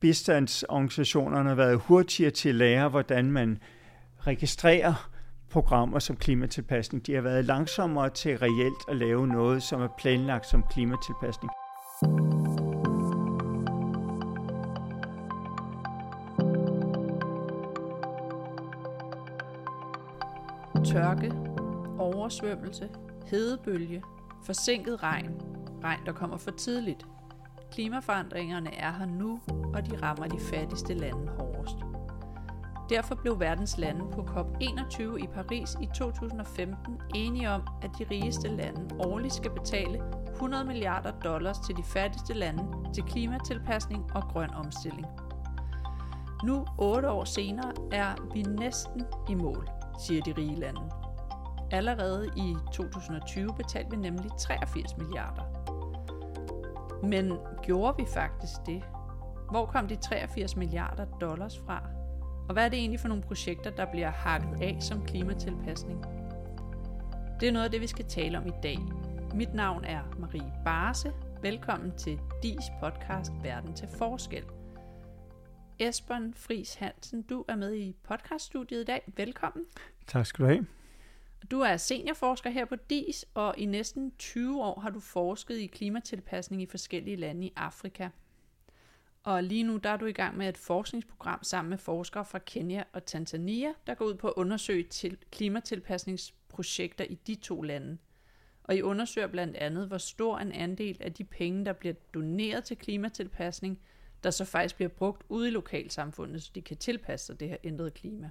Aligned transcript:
bistandsorganisationerne 0.00 1.48
har 1.48 1.56
været 1.56 1.80
hurtigere 1.80 2.30
til 2.30 2.48
at 2.48 2.54
lære, 2.54 2.88
hvordan 2.88 3.32
man 3.32 3.58
registrerer 4.26 5.10
programmer 5.50 5.98
som 5.98 6.16
klimatilpasning. 6.16 7.06
De 7.06 7.14
har 7.14 7.20
været 7.22 7.44
langsommere 7.44 8.10
til 8.10 8.38
reelt 8.38 8.88
at 8.88 8.96
lave 8.96 9.26
noget, 9.26 9.62
som 9.62 9.82
er 9.82 9.88
planlagt 9.98 10.46
som 10.46 10.64
klimatilpasning. 10.70 11.50
Tørke, 20.92 21.32
oversvømmelse, 21.98 22.88
hedebølge, 23.26 24.02
forsinket 24.44 25.02
regn, 25.02 25.40
regn 25.84 26.00
der 26.06 26.12
kommer 26.12 26.36
for 26.36 26.50
tidligt. 26.50 27.06
Klimaforandringerne 27.70 28.74
er 28.74 28.92
her 28.92 29.06
nu, 29.06 29.40
og 29.74 29.90
de 29.90 30.02
rammer 30.02 30.26
de 30.26 30.40
fattigste 30.40 30.94
lande 30.94 31.28
hårdest. 31.28 31.76
Derfor 32.90 33.14
blev 33.14 33.40
verdens 33.40 33.78
lande 33.78 34.04
på 34.12 34.20
COP21 34.20 35.16
i 35.16 35.26
Paris 35.34 35.76
i 35.82 35.88
2015 35.94 37.00
enige 37.14 37.50
om, 37.50 37.62
at 37.82 37.90
de 37.98 38.06
rigeste 38.10 38.48
lande 38.48 38.94
årligt 38.98 39.34
skal 39.34 39.50
betale 39.50 40.02
100 40.32 40.64
milliarder 40.64 41.10
dollars 41.10 41.58
til 41.58 41.76
de 41.76 41.82
fattigste 41.82 42.34
lande 42.34 42.64
til 42.94 43.02
klimatilpasning 43.02 44.12
og 44.14 44.22
grøn 44.22 44.50
omstilling. 44.50 45.06
Nu, 46.44 46.66
otte 46.78 47.10
år 47.10 47.24
senere, 47.24 47.72
er 47.92 48.30
vi 48.34 48.42
næsten 48.42 49.04
i 49.28 49.34
mål, 49.34 49.68
siger 49.98 50.22
de 50.22 50.32
rige 50.38 50.56
lande. 50.56 50.80
Allerede 51.70 52.30
i 52.36 52.56
2020 52.72 53.54
betalte 53.56 53.90
vi 53.90 53.96
nemlig 53.96 54.30
83 54.38 54.96
milliarder. 54.96 55.42
Men 57.02 57.32
gjorde 57.62 57.96
vi 57.96 58.04
faktisk 58.14 58.56
det? 58.66 58.82
Hvor 59.50 59.66
kom 59.66 59.88
de 59.88 59.96
83 59.96 60.56
milliarder 60.56 61.04
dollars 61.04 61.58
fra? 61.58 61.82
Og 62.48 62.52
hvad 62.52 62.64
er 62.64 62.68
det 62.68 62.78
egentlig 62.78 63.00
for 63.00 63.08
nogle 63.08 63.22
projekter, 63.22 63.70
der 63.70 63.86
bliver 63.92 64.10
hakket 64.10 64.62
af 64.62 64.76
som 64.80 65.06
klimatilpasning? 65.06 66.04
Det 67.40 67.48
er 67.48 67.52
noget 67.52 67.64
af 67.64 67.70
det, 67.70 67.80
vi 67.80 67.86
skal 67.86 68.04
tale 68.04 68.38
om 68.38 68.46
i 68.46 68.52
dag. 68.62 68.78
Mit 69.34 69.54
navn 69.54 69.84
er 69.84 70.02
Marie 70.18 70.52
Barse. 70.64 71.12
Velkommen 71.42 71.92
til 71.96 72.18
DIS 72.42 72.64
podcast 72.82 73.32
Verden 73.42 73.74
til 73.74 73.88
Forskel. 73.98 74.44
Esben 75.78 76.34
Fris 76.34 76.74
Hansen, 76.74 77.22
du 77.22 77.44
er 77.48 77.56
med 77.56 77.74
i 77.74 77.96
podcaststudiet 78.02 78.80
i 78.80 78.84
dag. 78.84 79.12
Velkommen. 79.16 79.64
Tak 80.06 80.26
skal 80.26 80.44
du 80.44 80.50
have. 80.50 80.66
Du 81.50 81.60
er 81.60 81.76
seniorforsker 81.76 82.50
her 82.50 82.64
på 82.64 82.76
DIS, 82.76 83.26
og 83.34 83.54
i 83.58 83.64
næsten 83.64 84.12
20 84.18 84.62
år 84.62 84.80
har 84.80 84.90
du 84.90 85.00
forsket 85.00 85.56
i 85.56 85.66
klimatilpasning 85.66 86.62
i 86.62 86.66
forskellige 86.66 87.16
lande 87.16 87.46
i 87.46 87.52
Afrika. 87.56 88.08
Og 89.22 89.42
lige 89.42 89.62
nu 89.62 89.76
der 89.76 89.90
er 89.90 89.96
du 89.96 90.06
i 90.06 90.12
gang 90.12 90.36
med 90.36 90.48
et 90.48 90.58
forskningsprogram 90.58 91.42
sammen 91.42 91.70
med 91.70 91.78
forskere 91.78 92.24
fra 92.24 92.38
Kenya 92.38 92.82
og 92.92 93.04
Tanzania, 93.04 93.72
der 93.86 93.94
går 93.94 94.04
ud 94.04 94.14
på 94.14 94.28
at 94.28 94.34
undersøge 94.36 94.82
til 94.82 95.18
klimatilpasningsprojekter 95.30 97.04
i 97.04 97.14
de 97.14 97.34
to 97.34 97.62
lande. 97.62 97.98
Og 98.64 98.76
I 98.76 98.82
undersøger 98.82 99.26
blandt 99.26 99.56
andet, 99.56 99.86
hvor 99.86 99.98
stor 99.98 100.38
en 100.38 100.52
andel 100.52 100.96
af 101.00 101.12
de 101.12 101.24
penge, 101.24 101.64
der 101.64 101.72
bliver 101.72 101.94
doneret 102.14 102.64
til 102.64 102.76
klimatilpasning, 102.76 103.80
der 104.22 104.30
så 104.30 104.44
faktisk 104.44 104.76
bliver 104.76 104.88
brugt 104.88 105.22
ude 105.28 105.48
i 105.48 105.50
lokalsamfundet, 105.50 106.42
så 106.42 106.50
de 106.54 106.62
kan 106.62 106.76
tilpasse 106.76 107.26
sig 107.26 107.40
det 107.40 107.48
her 107.48 107.56
ændrede 107.64 107.90
klima. 107.90 108.30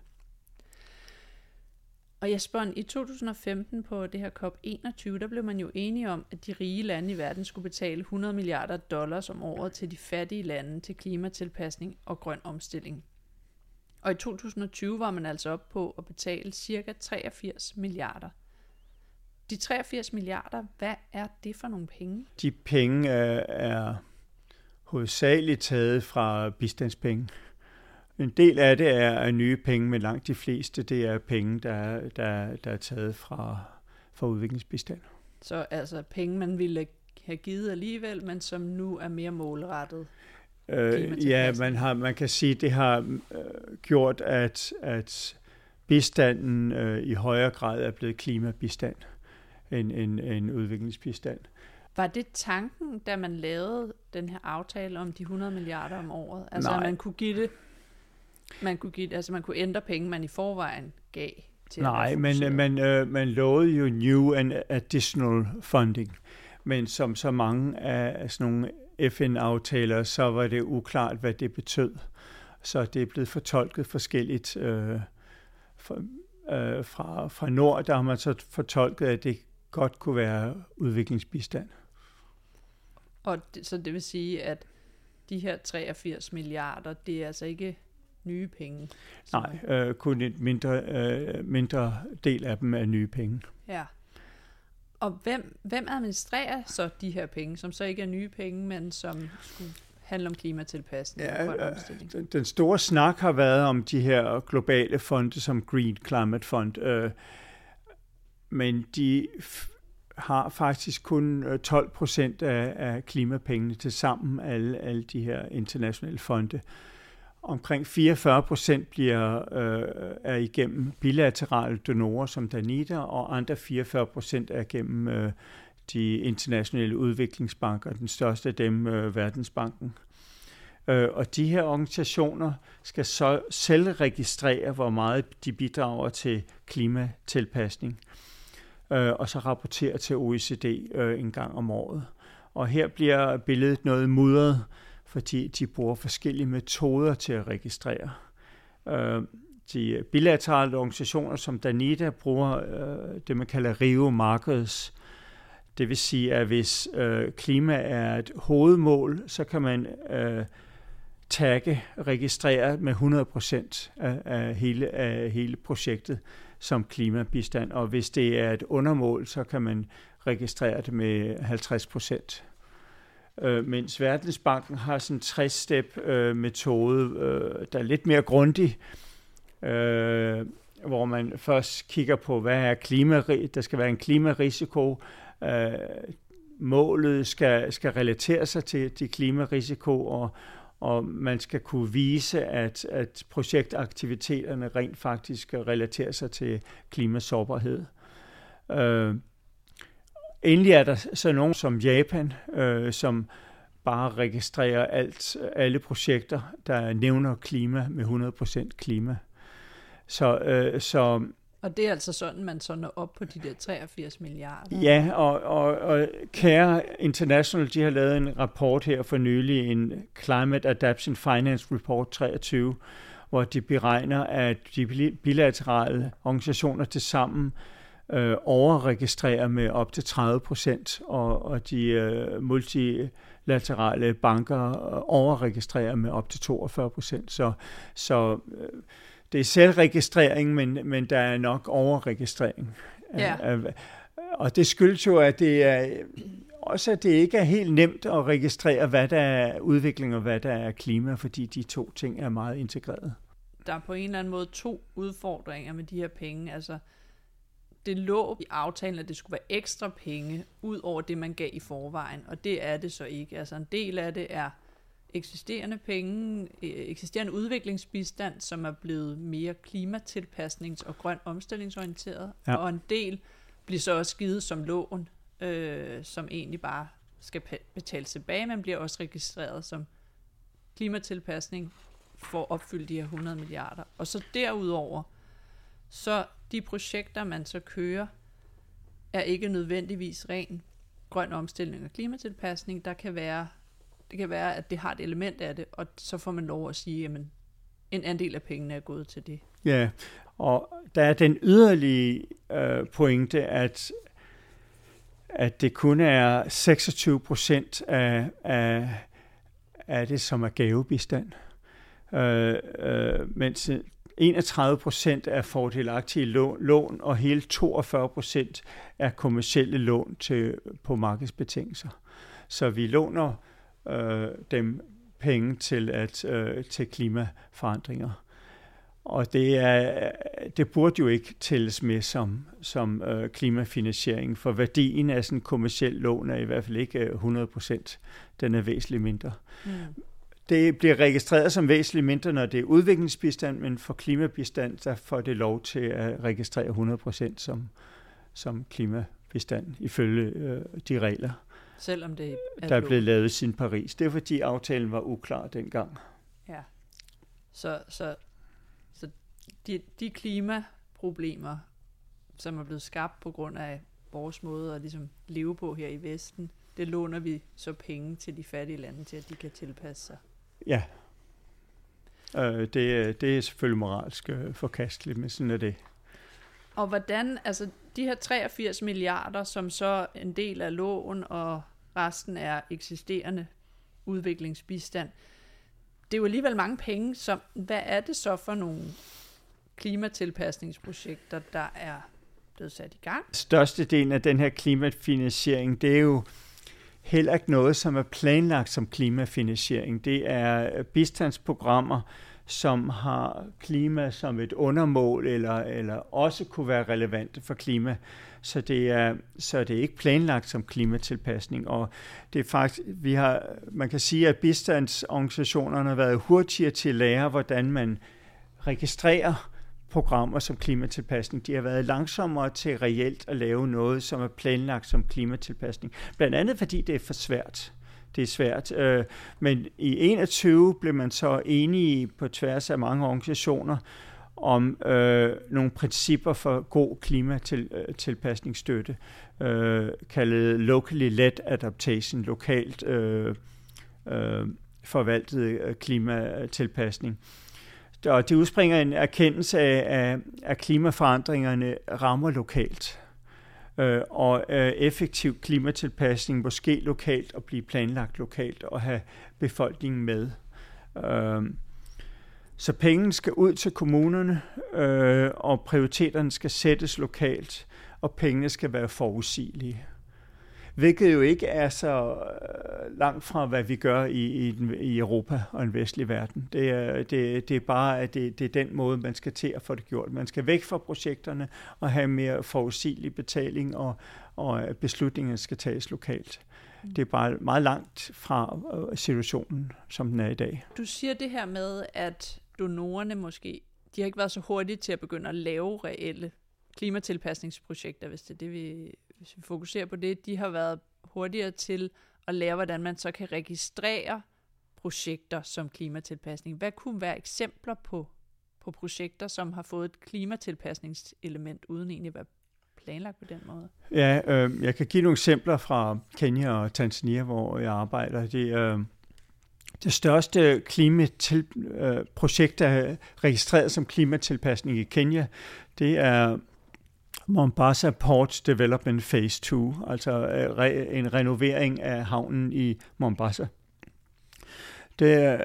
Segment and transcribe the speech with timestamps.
[2.21, 6.25] Og jeg Jesper, i 2015 på det her COP21, der blev man jo enige om,
[6.31, 9.97] at de rige lande i verden skulle betale 100 milliarder dollars om året til de
[9.97, 13.03] fattige lande til klimatilpasning og grøn omstilling.
[14.01, 16.93] Og i 2020 var man altså op på at betale ca.
[16.99, 18.29] 83 milliarder.
[19.49, 22.25] De 83 milliarder, hvad er det for nogle penge?
[22.41, 23.95] De penge er, er
[24.83, 27.27] hovedsageligt taget fra bistandspenge.
[28.19, 32.09] En del af det er nye penge, men langt de fleste det er penge, der,
[32.09, 33.57] der, der er taget fra,
[34.13, 34.99] fra udviklingsbistand.
[35.41, 36.87] Så altså penge, man ville
[37.25, 40.07] have givet alligevel, men som nu er mere målrettet?
[40.69, 42.97] Øh, ja, man, har, man kan sige, at det har
[43.31, 45.39] øh, gjort, at, at
[45.87, 48.95] bistanden øh, i højere grad er blevet klimabistand
[49.71, 51.39] end, end, end udviklingsbistand.
[51.95, 56.45] Var det tanken, da man lavede den her aftale om de 100 milliarder om året?
[56.51, 56.77] Altså, Nej.
[56.77, 57.49] at man kunne give det
[58.61, 61.29] man kunne, give, altså man kunne ændre penge, man i forvejen gav
[61.69, 66.17] til Nej, men man, øh, man lovede jo new and additional funding.
[66.63, 68.71] Men som så mange af sådan nogle
[69.09, 71.95] FN-aftaler, så var det uklart, hvad det betød.
[72.61, 74.57] Så det er blevet fortolket forskelligt.
[74.57, 74.99] Øh,
[75.77, 75.95] for,
[76.51, 79.37] øh, fra, fra nord, der har man så fortolket, at det
[79.71, 81.69] godt kunne være udviklingsbistand.
[83.23, 84.65] Og det, så det vil sige, at
[85.29, 87.77] de her 83 milliarder, det er altså ikke
[88.23, 88.89] nye penge?
[89.33, 93.41] Nej, øh, kun et mindre, øh, mindre del af dem er nye penge.
[93.67, 93.85] Ja.
[94.99, 98.91] Og hvem, hvem administrerer så de her penge, som så ikke er nye penge, men
[98.91, 102.11] som skulle handle om klimatilpasning ja, og grøn omstilling?
[102.11, 106.77] Den, den store snak har været om de her globale fonde som Green Climate Fund,
[106.77, 107.11] øh,
[108.49, 109.27] men de
[110.17, 115.45] har faktisk kun 12 øh, procent af, af klimapengene til sammen, alle, alle de her
[115.45, 116.57] internationale fonde.
[116.57, 116.61] Øh,
[117.41, 119.83] Omkring 44 procent bliver øh,
[120.23, 125.31] er igennem bilaterale donorer som Danita, og andre 44 procent er igennem øh,
[125.93, 129.93] de internationale udviklingsbanker, den største af dem øh, Verdensbanken.
[130.87, 132.53] Øh, og de her organisationer
[132.83, 137.99] skal så selv registrere, hvor meget de bidrager til klimatilpasning,
[138.91, 140.65] øh, og så rapportere til OECD
[140.95, 142.05] øh, en gang om året.
[142.53, 144.65] Og her bliver billedet noget mudret,
[145.09, 148.09] fordi de bruger forskellige metoder til at registrere.
[148.87, 149.23] Øh,
[149.73, 154.93] de bilaterale organisationer som Danita bruger øh, det, man kalder Rio Markets.
[155.77, 160.45] Det vil sige, at hvis øh, klima er et hovedmål, så kan man øh,
[161.29, 166.19] tagge, registrere med 100% af, af, hele, af hele projektet
[166.59, 167.71] som klimabistand.
[167.71, 169.85] Og hvis det er et undermål, så kan man
[170.27, 172.43] registrere det med 50%
[173.41, 178.77] øh, mens Verdensbanken har sådan en 60-step-metode, øh, øh, der er lidt mere grundig,
[179.63, 180.45] øh,
[180.85, 185.01] hvor man først kigger på, hvad er klimarisiko, der skal være en klimarisiko,
[185.43, 185.71] øh,
[186.59, 190.29] målet skal, skal relatere sig til, de klimarisiko, og,
[190.79, 197.85] og man skal kunne vise, at, at projektaktiviteterne rent faktisk relaterer sig til klimasårbarhed.
[198.71, 199.15] Øh,
[200.43, 203.29] endelig er der så nogen som Japan, øh, som
[203.83, 209.17] bare registrerer alt, alle projekter, der nævner klima med 100% klima.
[210.07, 211.21] Så, øh, så
[211.61, 214.77] og det er altså sådan, man så når op på de der 83 milliarder?
[214.77, 219.93] Ja, og, og, og Care International, de har lavet en rapport her for nylig, en
[220.23, 222.75] Climate Adaptation Finance Report 23,
[223.29, 227.53] hvor de beregner, at de bilaterale organisationer til sammen
[228.13, 234.71] øh, overregistrerer med op til 30 procent, og, og de øh, multilaterale banker
[235.09, 237.31] overregistrerer med op til 42 procent.
[237.31, 237.51] Så,
[237.95, 238.69] så øh,
[239.31, 242.75] det er selvregistrering, men, men der er nok overregistrering.
[243.17, 243.35] Ja.
[244.33, 245.87] Og det skyldes jo, at det er
[246.61, 250.39] også, at det ikke er helt nemt at registrere, hvad der er udvikling og hvad
[250.39, 253.13] der er klima, fordi de to ting er meget integreret.
[253.65, 256.53] Der er på en eller anden måde to udfordringer med de her penge.
[256.53, 256.77] Altså,
[257.85, 261.49] det lå i aftalen, at det skulle være ekstra penge, ud over det, man gav
[261.53, 263.37] i forvejen, og det er det så ikke.
[263.39, 264.49] Altså, en del af det er
[265.13, 272.55] eksisterende penge, øh, eksisterende udviklingsbistand, som er blevet mere klimatilpasnings- og grøn omstillingsorienteret, ja.
[272.55, 273.19] og en del
[273.65, 275.09] bliver så også givet som lån,
[275.41, 276.87] øh, som egentlig bare
[277.19, 277.41] skal
[277.73, 279.85] betales tilbage, men bliver også registreret som
[280.75, 281.73] klimatilpasning
[282.17, 283.83] for at opfylde de her 100 milliarder.
[283.97, 285.03] Og så derudover,
[285.89, 288.07] så de projekter, man så kører,
[289.13, 290.63] er ikke nødvendigvis ren
[291.09, 292.85] grøn omstilling og klimatilpasning.
[292.85, 293.47] Der kan være
[294.11, 296.69] det kan være, at det har et element af det, og så får man lov
[296.69, 297.11] at sige, at
[297.91, 299.39] en andel af pengene er gået til det.
[299.65, 299.89] Ja,
[300.37, 303.91] og der er den yderlige øh, pointe, at
[305.29, 308.89] at det kun er 26 procent af, af,
[309.87, 311.31] af det, som er gavebistand,
[312.13, 313.71] øh, øh, mens
[314.19, 318.61] 31 procent er fordelagtige lån, lån, og hele 42 procent
[318.99, 321.89] er kommersielle lån til, på markedsbetingelser.
[322.47, 323.33] Så vi låner
[323.89, 324.81] øh, dem
[325.19, 328.23] penge til, at, øh, til klimaforandringer.
[329.05, 330.11] Og det, er,
[330.57, 335.41] det burde jo ikke tælles med som, som øh, klimafinansiering, for værdien af sådan en
[335.41, 337.99] kommersiel lån er i hvert fald ikke øh, 100 procent.
[338.41, 339.31] Den er væsentligt mindre.
[339.65, 339.71] Mm.
[340.49, 345.21] Det bliver registreret som væsentligt mindre, når det er udviklingsbistand, men for klimabistand, der får
[345.21, 347.69] det lov til at registrere 100 procent som,
[348.33, 351.31] som klimabistand, ifølge øh, de regler.
[351.77, 353.95] Selvom det er Der blev lavet sin Paris.
[353.95, 355.97] Det er fordi aftalen var uklar dengang.
[356.47, 356.61] Ja.
[357.51, 358.15] Så, så,
[358.93, 359.09] så
[359.67, 361.57] de, de klimaproblemer,
[362.37, 363.81] som er blevet skabt på grund af
[364.11, 368.37] vores måde at ligesom leve på her i Vesten, det låner vi så penge til
[368.37, 370.17] de fattige lande til, at de kan tilpasse sig.
[370.67, 370.83] Ja.
[372.37, 375.75] Øh, det, det er selvfølgelig moralsk øh, forkasteligt, men sådan er det.
[376.75, 381.61] Og hvordan, altså de her 83 milliarder, som så en del af lån, og
[381.95, 383.47] resten er eksisterende
[384.05, 385.09] udviklingsbistand,
[386.11, 388.81] det er jo alligevel mange penge, så hvad er det så for nogle
[389.75, 392.01] klimatilpasningsprojekter, der er
[392.55, 393.25] blevet sat i gang?
[393.31, 396.23] Størstedelen af den her klimafinansiering, det er jo
[397.09, 400.05] heller ikke noget, som er planlagt som klimafinansiering.
[400.05, 402.01] Det er øh, bistandsprogrammer,
[402.45, 407.95] som har klima som et undermål, eller, eller også kunne være relevante for klima.
[408.41, 411.67] Så det er, så det er ikke planlagt som klimatilpasning.
[411.67, 411.89] Og
[412.33, 416.95] det er faktisk, vi har, man kan sige, at bistandsorganisationerne har været hurtigere til at
[416.95, 417.99] lære, hvordan man
[418.67, 419.48] registrerer
[419.89, 421.47] programmer som klimatilpasning.
[421.47, 425.93] De har været langsommere til reelt at lave noget, som er planlagt som klimatilpasning.
[426.17, 427.73] Blandt andet fordi det er for svært
[428.15, 428.71] det er svært.
[428.71, 429.05] Øh,
[429.39, 433.77] men i 21 blev man så enige på tværs af mange organisationer
[434.35, 438.97] om øh, nogle principper for god klimatilpasningsstøtte,
[439.41, 443.35] øh, øh, kaldet locally led adaptation, lokalt øh,
[444.07, 444.47] øh,
[444.83, 447.19] forvaltet øh, klimatilpasning.
[448.05, 452.99] Og det udspringer en erkendelse af, at klimaforandringerne rammer lokalt
[453.79, 459.01] øh, og øh, effektiv klimatilpasning måske lokalt og blive planlagt lokalt og have
[459.39, 460.31] befolkningen med.
[461.05, 461.43] Øh,
[462.57, 464.41] så pengene skal ud til kommunerne,
[464.73, 467.67] øh, og prioriteterne skal sættes lokalt,
[468.01, 469.85] og pengene skal være forudsigelige.
[470.79, 475.41] Hvilket jo ikke er så øh, langt fra, hvad vi gør i, i, i Europa
[475.51, 476.49] og en vestlig verden.
[476.53, 479.53] Det er, det, det er bare, at det, det er den måde, man skal til
[479.55, 480.11] at få det gjort.
[480.11, 481.47] Man skal væk fra projekterne
[481.79, 483.95] og have mere forudsigelig betaling, og,
[484.35, 486.41] og beslutningerne skal tages lokalt.
[486.83, 490.65] Det er bare meget langt fra øh, situationen, som den er i dag.
[490.77, 493.61] Du siger det her med, at donorerne måske,
[493.95, 496.31] de har ikke været så hurtige til at begynde at lave reelle
[496.77, 500.25] klimatilpasningsprojekter, hvis det er det, vi, hvis vi fokuserer på det.
[500.25, 501.89] De har været hurtigere til
[502.27, 504.21] at lære, hvordan man så kan registrere
[504.75, 506.57] projekter som klimatilpasning.
[506.57, 508.07] Hvad kunne være eksempler på,
[508.59, 512.25] på projekter, som har fået et klimatilpasningselement, uden egentlig at være
[512.83, 513.69] planlagt på den måde?
[513.91, 518.27] Ja, øh, jeg kan give nogle eksempler fra Kenya og Tanzania, hvor jeg arbejder.
[518.27, 518.79] Det, øh,
[519.83, 522.05] det største klimatil, øh,
[522.59, 525.27] der er registreret som klimatilpasning i Kenya,
[525.79, 526.37] det er
[527.29, 533.45] Mombasa Port Development Phase 2, altså øh, en renovering af havnen i Mombasa.
[534.99, 535.37] Det er,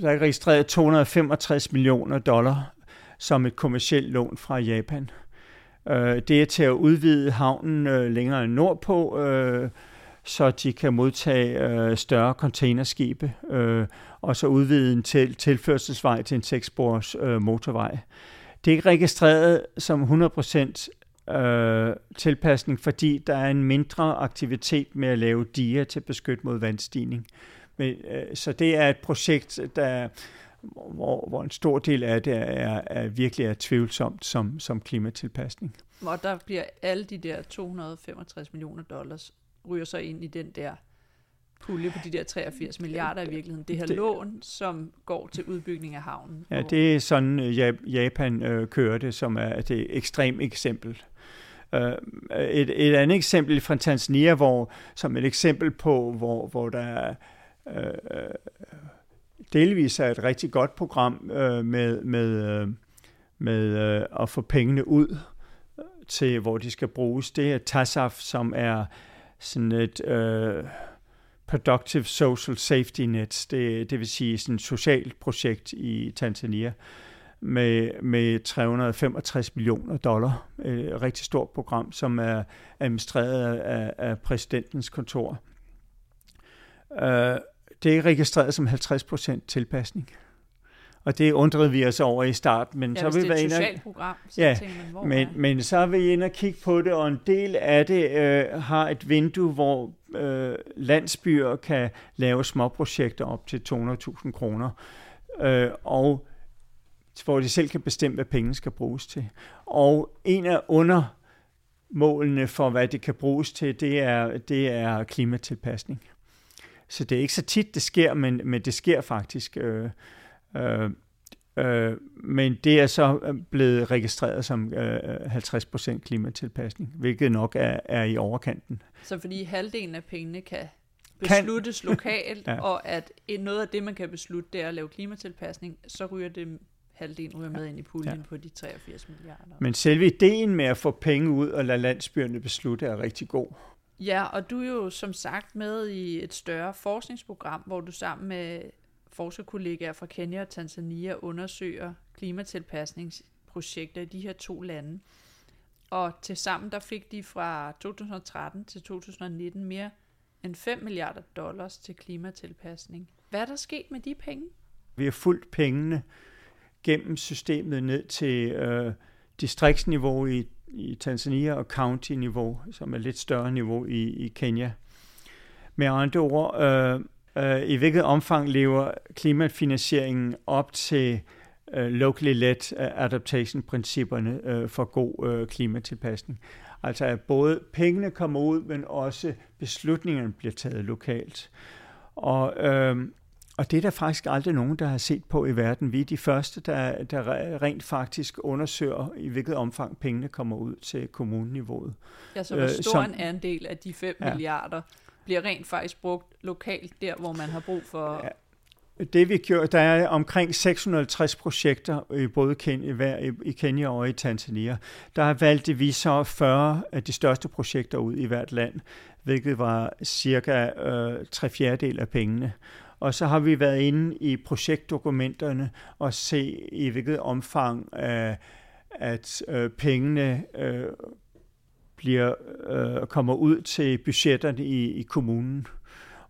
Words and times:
der 0.00 0.10
er 0.10 0.18
registreret 0.18 0.66
265 0.66 1.72
millioner 1.72 2.18
dollar 2.18 2.74
som 3.18 3.46
et 3.46 3.56
kommersielt 3.56 4.10
lån 4.10 4.36
fra 4.36 4.58
Japan. 4.58 5.10
Øh, 5.88 6.22
det 6.28 6.42
er 6.42 6.46
til 6.46 6.62
at 6.62 6.70
udvide 6.70 7.30
havnen 7.30 7.86
øh, 7.86 8.10
længere 8.10 8.48
nordpå, 8.48 9.18
så 10.24 10.50
de 10.50 10.72
kan 10.72 10.94
modtage 10.94 11.96
større 11.96 12.32
containerskibe, 12.32 13.32
og 14.20 14.36
så 14.36 14.46
udvide 14.46 14.92
en 14.92 15.02
til, 15.02 15.34
tilførselsvej 15.34 16.22
til 16.22 16.34
en 16.34 16.42
seksspors 16.42 17.16
motorvej. 17.40 17.98
Det 18.64 18.70
er 18.70 18.76
ikke 18.76 18.88
registreret 18.88 19.66
som 19.78 20.22
100% 20.22 20.88
øh, 21.30 21.96
tilpasning, 22.16 22.80
fordi 22.80 23.18
der 23.18 23.36
er 23.36 23.50
en 23.50 23.64
mindre 23.64 24.14
aktivitet 24.14 24.96
med 24.96 25.08
at 25.08 25.18
lave 25.18 25.44
diger 25.44 25.84
til 25.84 26.00
beskyt 26.00 26.44
mod 26.44 26.58
vandstigning. 26.58 27.26
Men, 27.76 27.94
øh, 28.10 28.36
så 28.36 28.52
det 28.52 28.76
er 28.76 28.88
et 28.88 28.96
projekt, 28.96 29.60
der 29.76 30.08
hvor, 30.72 31.28
hvor 31.28 31.42
en 31.42 31.50
stor 31.50 31.78
del 31.78 32.02
af 32.02 32.22
det 32.22 32.34
er, 32.36 32.80
er 32.86 33.08
virkelig 33.08 33.46
er 33.46 33.54
tvivlsomt 33.58 34.24
som, 34.24 34.60
som 34.60 34.80
klimatilpasning. 34.80 35.76
Og 36.06 36.22
der 36.22 36.38
bliver 36.46 36.64
alle 36.82 37.04
de 37.04 37.18
der 37.18 37.42
265 37.42 38.52
millioner 38.52 38.82
dollars 38.82 39.32
ryger 39.68 39.84
så 39.84 39.98
ind 39.98 40.24
i 40.24 40.26
den 40.26 40.50
der 40.50 40.74
pulje 41.66 41.90
på 41.90 41.98
de 42.04 42.10
der 42.10 42.24
83 42.24 42.80
milliarder 42.80 43.22
i 43.22 43.28
virkeligheden. 43.28 43.64
Det 43.68 43.76
her 43.76 43.86
det, 43.86 43.96
lån, 43.96 44.38
som 44.42 44.90
går 45.06 45.28
til 45.32 45.44
udbygning 45.44 45.94
af 45.94 46.02
havnen. 46.02 46.46
Ja, 46.50 46.62
det 46.62 46.94
er 46.94 46.98
sådan 46.98 47.38
Japan 47.86 48.42
øh, 48.42 48.68
kører 48.68 48.98
det, 48.98 49.14
som 49.14 49.36
er 49.36 49.60
det 49.60 49.86
ekstrem 49.96 50.40
eksempel. 50.40 51.02
Øh, 51.72 51.92
et, 52.32 52.88
et 52.88 52.94
andet 52.94 53.16
eksempel 53.16 53.60
fra 53.60 53.76
Tanzania, 53.76 54.34
hvor, 54.34 54.72
som 54.94 55.16
et 55.16 55.24
eksempel 55.24 55.70
på, 55.70 56.12
hvor, 56.12 56.46
hvor 56.46 56.68
der 56.68 56.78
er, 56.78 57.14
øh, 57.66 58.34
delvis 59.52 60.00
er 60.00 60.06
et 60.06 60.24
rigtig 60.24 60.50
godt 60.50 60.74
program 60.74 61.30
øh, 61.30 61.64
med, 61.64 62.02
med, 62.02 62.60
øh, 62.60 62.68
med 63.38 63.78
øh, 63.78 64.06
at 64.20 64.28
få 64.28 64.40
pengene 64.42 64.88
ud 64.88 65.16
til, 66.08 66.40
hvor 66.40 66.58
de 66.58 66.70
skal 66.70 66.88
bruges. 66.88 67.30
Det 67.30 67.52
er 67.52 67.58
TASAF, 67.58 68.18
som 68.18 68.52
er 68.56 68.84
sådan 69.38 69.72
et 69.72 70.04
øh, 70.04 70.64
Productive 71.46 72.04
Social 72.04 72.56
Safety 72.56 73.00
Nets, 73.00 73.46
det, 73.46 73.90
det 73.90 73.98
vil 73.98 74.08
sige 74.08 74.38
sådan 74.38 74.54
et 74.54 74.60
socialt 74.60 75.20
projekt 75.20 75.72
i 75.72 76.12
Tanzania, 76.16 76.72
med, 77.40 77.90
med 78.02 78.40
365 78.44 79.56
millioner 79.56 79.96
dollar. 79.96 80.46
Et 80.64 81.02
rigtig 81.02 81.24
stort 81.24 81.50
program, 81.50 81.92
som 81.92 82.18
er 82.18 82.42
administreret 82.80 83.56
af, 83.56 83.94
af 83.98 84.18
præsidentens 84.18 84.88
kontor. 84.88 85.42
Uh, 86.90 87.38
det 87.82 87.96
er 87.96 88.02
registreret 88.02 88.54
som 88.54 88.68
50% 88.68 89.38
tilpasning. 89.46 90.10
Og 91.04 91.18
det 91.18 91.32
undrede 91.32 91.70
vi 91.70 91.86
os 91.86 92.00
over 92.00 92.24
i 92.24 92.32
start. 92.32 92.74
Men 92.74 92.94
ja, 92.94 93.00
så 93.00 93.10
vil 93.10 93.22
vi 93.22 93.28
det 93.28 93.40
er 93.40 93.44
et 93.44 93.50
socialt 93.50 93.82
program, 93.82 94.16
så 94.28 94.40
ja, 94.40 94.58
man, 94.60 94.70
hvor 94.90 95.04
men, 95.04 95.28
men 95.36 95.62
så 95.62 95.76
er 95.76 95.86
vi 95.86 96.08
inde 96.08 96.24
og 96.24 96.32
kigge 96.32 96.58
på 96.64 96.82
det, 96.82 96.92
og 96.92 97.08
en 97.08 97.20
del 97.26 97.56
af 97.56 97.86
det 97.86 98.10
øh, 98.10 98.62
har 98.62 98.88
et 98.88 99.08
vindue, 99.08 99.52
hvor 99.52 99.92
øh, 100.16 100.54
landsbyer 100.76 101.56
kan 101.56 101.90
lave 102.16 102.44
småprojekter 102.44 103.24
op 103.24 103.46
til 103.46 103.62
200.000 103.72 104.30
kroner. 104.30 104.70
Øh, 105.40 105.70
og 105.84 106.26
hvor 107.24 107.40
de 107.40 107.48
selv 107.48 107.68
kan 107.68 107.80
bestemme, 107.80 108.14
hvad 108.14 108.24
pengene 108.24 108.54
skal 108.54 108.72
bruges 108.72 109.06
til. 109.06 109.28
Og 109.66 110.10
en 110.24 110.46
af 110.46 110.60
undermålene 110.68 112.48
for, 112.48 112.70
hvad 112.70 112.88
det 112.88 113.00
kan 113.00 113.14
bruges 113.14 113.52
til, 113.52 113.80
det 113.80 114.00
er, 114.00 114.38
det 114.38 114.70
er 114.70 115.04
klimatilpasning. 115.04 116.00
Så 116.88 117.04
det 117.04 117.18
er 117.18 117.22
ikke 117.22 117.34
så 117.34 117.42
tit, 117.42 117.74
det 117.74 117.82
sker, 117.82 118.14
men, 118.14 118.40
men 118.44 118.60
det 118.60 118.74
sker 118.74 119.00
faktisk. 119.00 119.56
Øh, 119.56 119.90
øh, 120.56 120.90
øh, 121.56 121.96
men 122.14 122.58
det 122.64 122.80
er 122.80 122.86
så 122.86 123.34
blevet 123.50 123.90
registreret 123.90 124.44
som 124.44 124.74
øh, 124.74 125.20
50% 125.20 125.98
klimatilpasning, 125.98 126.92
hvilket 126.98 127.32
nok 127.32 127.56
er, 127.56 127.80
er 127.84 128.04
i 128.04 128.16
overkanten. 128.16 128.82
Så 129.02 129.20
fordi 129.20 129.42
halvdelen 129.42 129.94
af 129.94 130.04
pengene 130.04 130.40
kan 130.40 130.68
besluttes 131.18 131.80
kan. 131.80 131.90
lokalt, 131.90 132.46
ja. 132.46 132.60
og 132.60 132.88
at 132.88 133.12
noget 133.40 133.60
af 133.60 133.68
det, 133.68 133.82
man 133.82 133.94
kan 133.94 134.10
beslutte, 134.10 134.48
det 134.52 134.60
er 134.60 134.68
at 134.68 134.74
lave 134.74 134.88
klimatilpasning, 134.88 135.78
så 135.86 136.06
ryger 136.06 136.28
det 136.28 136.58
halvdelen 136.94 137.40
ryger 137.40 137.50
med 137.50 137.66
ind 137.66 137.78
i 137.78 137.82
puljen 137.82 138.16
ja. 138.16 138.22
på 138.28 138.36
de 138.36 138.48
83 138.48 139.08
milliarder. 139.08 139.54
Men 139.58 139.74
selve 139.74 140.06
ideen 140.06 140.54
med 140.54 140.64
at 140.64 140.76
få 140.76 140.90
penge 140.90 141.30
ud 141.30 141.48
og 141.48 141.64
lade 141.64 141.78
landsbyerne 141.78 142.40
beslutte 142.40 142.86
er 142.86 142.98
rigtig 142.98 143.28
god. 143.28 143.48
Ja, 144.00 144.24
og 144.24 144.50
du 144.50 144.60
er 144.60 144.66
jo 144.66 144.90
som 144.90 145.12
sagt 145.12 145.56
med 145.56 145.88
i 145.88 146.24
et 146.24 146.34
større 146.34 146.74
forskningsprogram, 146.74 147.62
hvor 147.66 147.80
du 147.80 147.92
sammen 147.92 148.28
med 148.28 148.60
forskerkollegaer 149.14 149.92
fra 149.92 150.06
Kenya 150.06 150.40
og 150.40 150.48
Tanzania 150.48 151.14
undersøger 151.14 151.94
klimatilpasningsprojekter 152.14 154.00
i 154.00 154.04
de 154.04 154.20
her 154.20 154.32
to 154.32 154.60
lande. 154.60 155.00
Og 155.90 156.12
til 156.22 156.36
sammen 156.36 156.72
der 156.72 156.78
fik 156.78 157.12
de 157.12 157.22
fra 157.22 157.72
2013 157.80 158.64
til 158.64 158.82
2019 158.82 159.64
mere 159.64 159.90
end 160.42 160.54
5 160.54 160.84
milliarder 160.84 161.22
dollars 161.36 161.78
til 161.78 161.94
klimatilpasning. 161.94 163.10
Hvad 163.30 163.40
er 163.40 163.46
der 163.46 163.56
sket 163.56 163.90
med 163.90 164.00
de 164.00 164.14
penge? 164.14 164.44
Vi 164.96 165.04
har 165.04 165.10
fulgt 165.10 165.50
pengene 165.50 166.02
gennem 166.82 167.16
systemet 167.16 167.82
ned 167.82 168.04
til 168.04 168.52
øh, 168.52 168.92
distriktsniveau 169.40 170.26
i, 170.26 170.48
i 170.68 170.94
Tanzania 170.94 171.54
og 171.54 171.64
county-niveau, 171.64 172.60
som 172.72 172.94
er 172.94 172.98
lidt 172.98 173.18
større 173.18 173.52
niveau 173.52 173.86
i, 173.86 174.02
i 174.02 174.28
Kenya. 174.28 174.72
Med 175.76 175.86
andre 175.86 176.20
ord, 176.20 176.62
øh, 176.62 177.00
øh, 177.36 177.62
i 177.62 177.76
hvilket 177.76 178.02
omfang 178.02 178.48
lever 178.48 178.90
klimafinansieringen 179.14 180.36
op 180.46 180.72
til 180.72 181.20
øh, 181.74 181.86
locally 181.86 182.32
led 182.32 182.72
adaptation-principperne 182.76 184.40
øh, 184.44 184.68
for 184.68 184.84
god 184.84 185.28
øh, 185.28 185.46
klimatilpasning. 185.46 186.40
Altså 186.82 187.04
at 187.04 187.20
både 187.20 187.60
pengene 187.72 188.10
kommer 188.10 188.40
ud, 188.40 188.62
men 188.62 188.84
også 188.86 189.34
beslutningerne 189.58 190.32
bliver 190.32 190.52
taget 190.52 190.84
lokalt. 190.84 191.50
Og 192.16 192.54
øh, 192.56 192.96
og 193.56 193.70
det 193.70 193.76
er 193.76 193.80
der 193.80 193.90
faktisk 193.90 194.26
aldrig 194.28 194.54
nogen, 194.54 194.76
der 194.76 194.86
har 194.86 194.98
set 194.98 195.24
på 195.24 195.46
i 195.46 195.56
verden. 195.56 195.92
Vi 195.92 196.00
er 196.00 196.04
de 196.04 196.16
første, 196.16 196.60
der, 196.60 197.04
der 197.04 197.22
rent 197.62 197.82
faktisk 197.82 198.38
undersøger, 198.38 199.12
i 199.16 199.28
hvilket 199.28 199.54
omfang 199.54 199.98
pengene 199.98 200.28
kommer 200.28 200.56
ud 200.56 200.76
til 200.76 201.08
kommuneniveauet. 201.08 201.94
Ja, 202.36 202.42
så 202.42 202.54
hvor 202.54 202.64
øh, 202.64 202.70
stor 202.70 202.90
Som, 202.90 203.04
en 203.04 203.14
andel 203.14 203.66
af 203.66 203.78
de 203.78 203.94
5 203.94 204.16
ja. 204.20 204.30
milliarder 204.30 204.82
bliver 205.24 205.44
rent 205.44 205.66
faktisk 205.66 206.00
brugt 206.00 206.34
lokalt, 206.42 206.92
der 207.02 207.14
hvor 207.14 207.32
man 207.32 207.48
har 207.48 207.60
brug 207.60 207.82
for... 207.82 208.20
Ja. 208.24 208.28
Det 209.12 209.28
vi 209.28 209.36
gjorde, 209.36 209.66
der 209.66 209.80
er 209.80 210.08
omkring 210.08 210.54
650 210.54 211.36
projekter 211.36 212.12
i 212.12 212.26
både 212.26 212.54
Kenya, 212.54 213.16
i 213.44 213.52
Kenya 213.52 213.88
og 213.88 214.08
i 214.08 214.12
Tanzania. 214.12 214.76
Der 215.16 215.34
valgte 215.34 215.74
vi 215.74 215.92
så 215.92 216.24
40 216.24 216.82
af 216.92 217.02
de 217.02 217.12
største 217.12 217.48
projekter 217.48 217.98
ud 217.98 218.16
i 218.16 218.24
hvert 218.24 218.52
land, 218.52 218.74
hvilket 219.22 219.58
var 219.58 219.92
cirka 220.04 220.66
øh, 220.66 221.26
tre 221.30 221.48
fjerdedel 221.48 222.00
af 222.00 222.08
pengene. 222.08 222.52
Og 223.00 223.14
så 223.14 223.26
har 223.26 223.38
vi 223.38 223.60
været 223.60 223.80
inde 223.80 224.16
i 224.16 224.36
projektdokumenterne 224.36 225.70
og 225.98 226.14
se 226.14 226.68
i 226.72 226.88
hvilket 226.88 227.20
omfang, 227.20 227.88
øh, 227.96 228.34
at 228.90 229.42
øh, 229.48 229.70
pengene 229.70 230.44
øh, 230.54 230.86
bliver 232.04 232.34
øh, 232.70 233.06
kommer 233.06 233.34
ud 233.34 233.60
til 233.60 233.98
budgetterne 233.98 234.64
i, 234.64 234.92
i 234.92 235.02
kommunen, 235.02 235.66